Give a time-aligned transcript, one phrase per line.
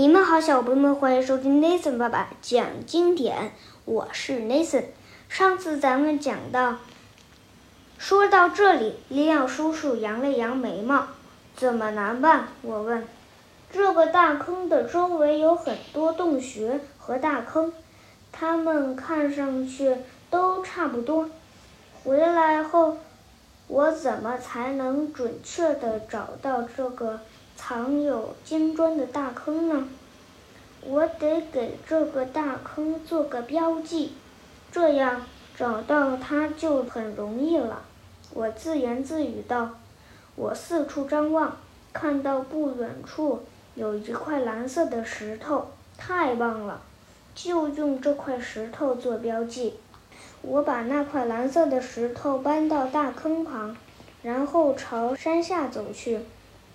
[0.00, 3.52] 你们好，小朋友们，欢迎收听 Nathan 爸爸讲经典。
[3.84, 4.84] 我是 Nathan。
[5.28, 6.76] 上次咱们讲到，
[7.98, 11.08] 说到这里，利奥叔叔扬了扬眉毛。
[11.54, 12.48] 怎么难办？
[12.62, 13.06] 我问。
[13.70, 17.70] 这个大坑的周围有很多洞穴和大坑，
[18.32, 19.94] 它们看上去
[20.30, 21.28] 都差不多。
[22.04, 22.96] 回来后，
[23.68, 27.20] 我怎么才能准确的找到这个？
[27.70, 29.86] 藏有金砖的大坑呢，
[30.82, 34.12] 我得给这个大坑做个标记，
[34.72, 35.24] 这样
[35.56, 37.82] 找到它就很容易了。
[38.34, 39.70] 我自言自语道。
[40.34, 41.58] 我四处张望，
[41.92, 43.44] 看到不远处
[43.76, 46.80] 有一块蓝色的石头，太棒了，
[47.36, 49.74] 就用这块石头做标记。
[50.42, 53.76] 我把那块蓝色的石头搬到大坑旁，
[54.24, 56.18] 然后朝山下走去。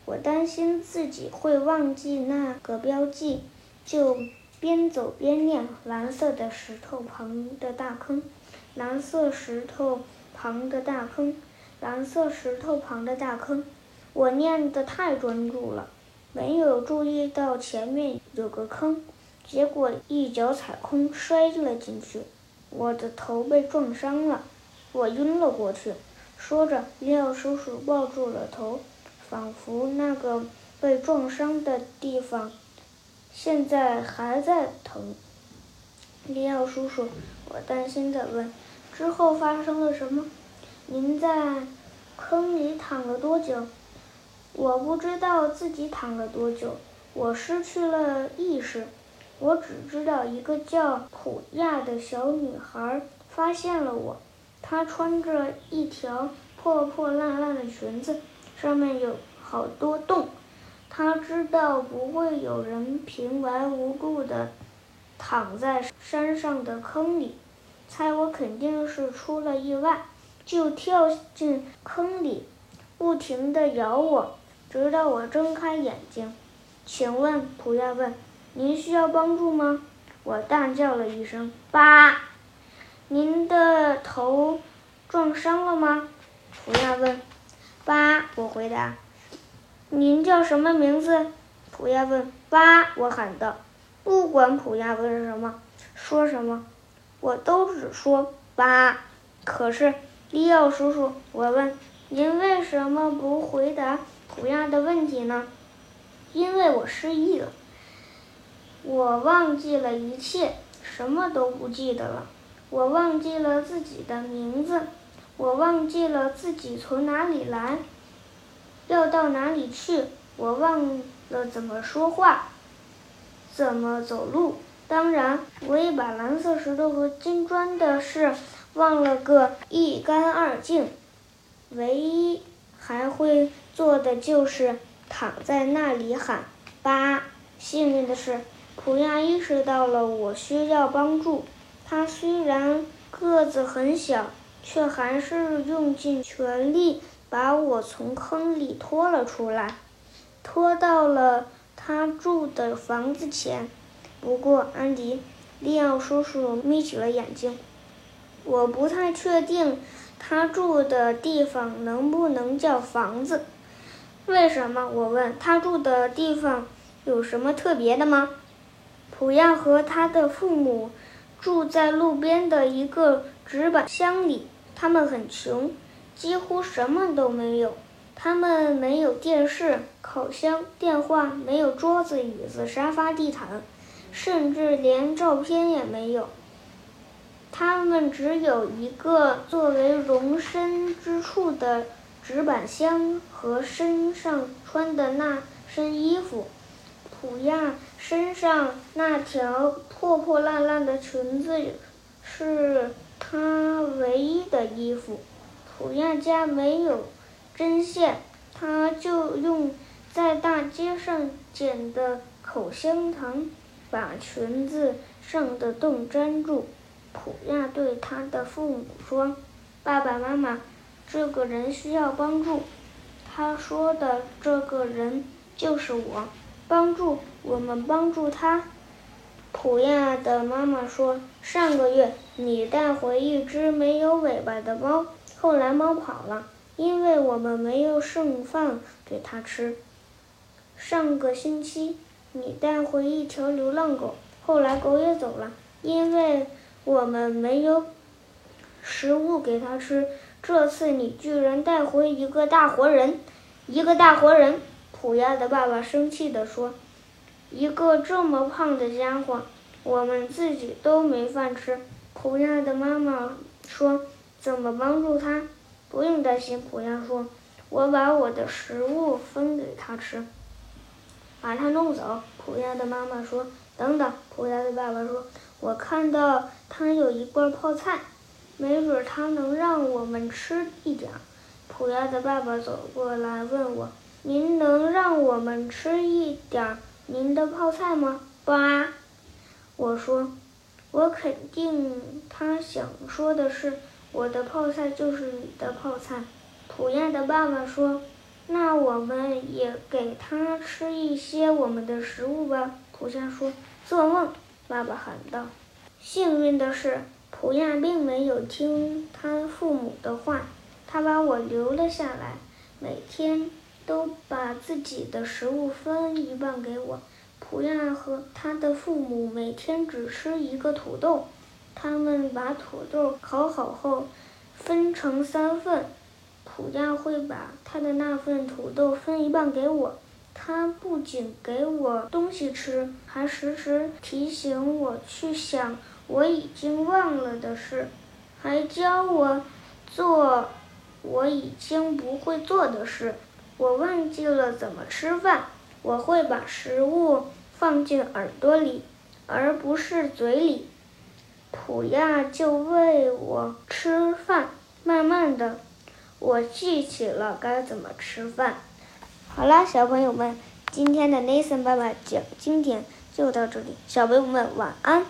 [0.06, 3.42] 我担心自己会忘记那个标记，
[3.86, 4.18] 就
[4.60, 8.22] 边走边念：“蓝色的石头旁的大坑，
[8.76, 10.02] 蓝色石头
[10.36, 11.36] 旁的大坑，
[11.82, 13.64] 蓝色石头旁的大坑。”
[14.14, 15.90] 我念得太专注了，
[16.32, 19.04] 没有注意到前面有个坑，
[19.46, 22.22] 结果一脚踩空，摔了进去。
[22.70, 24.42] 我的头被撞伤了，
[24.94, 25.94] 我晕了过去。
[26.38, 28.80] 说着，廖叔叔抱住了头。
[29.30, 30.44] 仿佛那个
[30.80, 32.52] 被撞伤的地方
[33.34, 35.16] 现在还在疼。
[36.28, 37.08] 利奥叔叔，
[37.50, 38.52] 我担心地问
[38.96, 40.26] ：“之后发生了什么？
[40.88, 41.64] 您在
[42.18, 43.68] 坑里躺了多久？”
[44.54, 46.78] 我不知道自己躺了多久，
[47.14, 48.88] 我失去了意识。
[49.40, 54.18] 我只知道一个叫普亚的小女孩发现了我，
[54.62, 58.22] 她穿着一条破破烂烂的裙子。
[58.60, 60.30] 上面有好多洞，
[60.90, 64.50] 他知道不会有人平白无故的
[65.18, 67.36] 躺在山上的坑里，
[67.88, 70.06] 猜我肯定是出了意外，
[70.46, 72.46] 就跳进坑里，
[72.98, 74.38] 不停地咬我，
[74.70, 76.34] 直到我睁开眼睛。
[76.86, 78.14] 请问，普亚问，
[78.54, 79.82] 您需要帮助吗？
[80.24, 82.22] 我大叫了一声：“爸！”
[83.10, 84.60] 您的头
[85.08, 86.08] 撞伤了吗？
[86.64, 87.22] 普亚问。
[87.86, 88.96] 八，我回答。
[89.90, 91.28] 您叫什么名字？
[91.72, 92.32] 普亚问。
[92.50, 93.58] 八，我喊道。
[94.04, 95.62] 不管普亚问什么，
[95.94, 96.66] 说什么，
[97.22, 98.98] 我都只说八。
[99.44, 99.94] 可是，
[100.32, 101.78] 利奥叔叔，我问，
[102.10, 105.44] 您为什么不回答普亚的问题呢？
[106.34, 107.52] 因为我失忆了。
[108.82, 112.26] 我忘记了一切，什么都不记得了。
[112.72, 114.82] 我忘记了自己的名字。
[115.56, 117.78] 我忘记了自己从哪里来，
[118.90, 120.04] 要到哪里去。
[120.36, 122.50] 我忘了怎么说话，
[123.54, 124.58] 怎么走路。
[124.90, 128.36] 当然，我也把蓝色石头和金砖的事
[128.74, 130.90] 忘了个一干二净。
[131.70, 132.42] 唯一
[132.78, 134.78] 还会做的就是
[135.08, 136.44] 躺在那里喊
[136.84, 137.24] “八”。
[137.58, 138.42] 幸运的是，
[138.76, 141.46] 普亚意识到了我需要帮助。
[141.88, 144.26] 他虽然个子很小。
[144.66, 147.00] 却还是用尽全力
[147.30, 149.76] 把我从坑里拖了出来，
[150.44, 151.46] 拖到了
[151.76, 153.70] 他住的房子前。
[154.20, 155.22] 不过，安迪，
[155.60, 157.58] 利奥叔叔眯起了眼睛。
[158.44, 159.80] 我不太确定
[160.18, 163.42] 他住的地方能不能叫房子。
[164.26, 164.90] 为什么？
[164.90, 166.66] 我问他住的地方
[167.06, 168.30] 有什么特别的吗？
[169.18, 170.90] 普亚和他的父母
[171.40, 174.48] 住在路边的一个纸板箱里。
[174.76, 175.72] 他们很穷，
[176.16, 177.76] 几乎什么都没有。
[178.14, 183.62] 他们没有电视、烤箱、电话，没有桌子、椅子、沙发、地毯，
[184.12, 186.30] 甚至连照片也没有。
[187.52, 191.86] 他们只有一个作为容身之处的
[192.22, 196.48] 纸板箱和身上穿的那身衣服。
[197.22, 201.60] 普亚身上那条破破烂烂的裙子
[202.24, 202.92] 是。
[203.20, 205.20] 他唯一的衣服，
[205.78, 207.06] 普亚家没有
[207.56, 208.18] 针线，
[208.54, 209.72] 他就用
[210.14, 213.48] 在大街上捡的口香糖
[213.90, 214.96] 把裙子
[215.26, 216.68] 上的洞粘住。
[217.12, 219.36] 普亚对他的父母说
[219.84, 220.60] ：“爸爸妈妈，
[221.10, 222.62] 这个人需要帮助。”
[223.34, 225.24] 他说的这个人
[225.58, 226.28] 就是我，
[226.68, 228.64] 帮助我们帮助他。
[229.58, 235.06] 普亚的妈妈说：“上个月你带回一只没有尾巴的猫，
[235.40, 239.78] 后来猫跑了，因为我们没有剩饭给它吃。
[240.78, 241.98] 上个星期
[242.34, 244.16] 你带回一条流浪狗。
[244.46, 245.50] 后来狗也走了，
[245.82, 246.46] 因为
[246.84, 247.86] 我们没有
[248.84, 250.06] 食物给它吃。
[250.44, 253.20] 这次你居然带回一个大活人，
[253.68, 254.60] 一个大活人！
[254.92, 256.74] 普亚的爸爸生气地说
[257.52, 259.42] ：“一个这么胖的家伙，
[259.84, 261.80] 我们自己都没饭吃。”
[262.14, 263.34] 普亚的妈妈
[263.68, 264.02] 说
[264.40, 265.42] ：“怎么帮助他？”
[265.90, 267.26] 不用担心，普亚说
[267.70, 270.26] ：“我把我的食物分给他吃。”
[271.42, 273.46] 把他弄走，普亚的妈妈说
[273.78, 275.28] ：“等等。”普亚的爸爸说
[275.62, 278.00] ：“我看到他有一罐泡菜，
[278.58, 281.12] 没准他能让我们吃一点。”
[281.68, 283.90] 普亚的爸爸走过来问我
[284.24, 286.78] ：“您能让我们吃一点
[287.08, 288.88] 您的泡菜吗？”“不啊，
[289.76, 290.32] 我说
[290.92, 291.94] ：“我肯定。”
[292.30, 293.74] 他想说的是
[294.12, 296.24] ：“我的泡菜就是你的泡菜。”
[296.68, 298.02] 普亚的爸爸说。
[298.48, 302.76] 那我们也给他吃一些我们的食物吧。
[302.92, 303.52] 普亚说
[303.90, 304.32] ：“做梦！”
[304.70, 305.48] 爸爸喊道。
[306.00, 307.02] 幸运的是，
[307.32, 310.42] 普亚并没有听他父母的话，
[310.86, 312.34] 他把我留了下来，
[312.80, 313.50] 每天
[313.86, 317.00] 都把自己的食物分一半给我。
[317.40, 321.28] 普亚和他的父母每天只吃一个土豆，
[321.76, 324.08] 他们把土豆烤好后
[324.58, 325.86] 分成三份。
[326.44, 330.00] 普亚会把他的那份土豆分一半给我，
[330.34, 335.78] 他不仅给我东西吃，还时时提醒我去想
[336.08, 337.88] 我已经忘了的事，
[338.42, 339.42] 还教我
[339.88, 340.50] 做
[341.02, 343.14] 我已经不会做的事。
[343.58, 345.46] 我忘记了怎么吃饭，
[345.82, 348.84] 我会把食物放进耳朵里，
[349.28, 350.68] 而不是嘴里。
[351.52, 354.50] 普亚就喂我吃饭，
[354.84, 355.58] 慢慢的。
[356.20, 358.56] 我记起了该怎么吃饭。
[359.30, 360.38] 好啦，小朋友们，
[360.72, 362.84] 今天的 Nathan 爸爸讲经典
[363.16, 365.06] 就到这里，小朋友们晚安。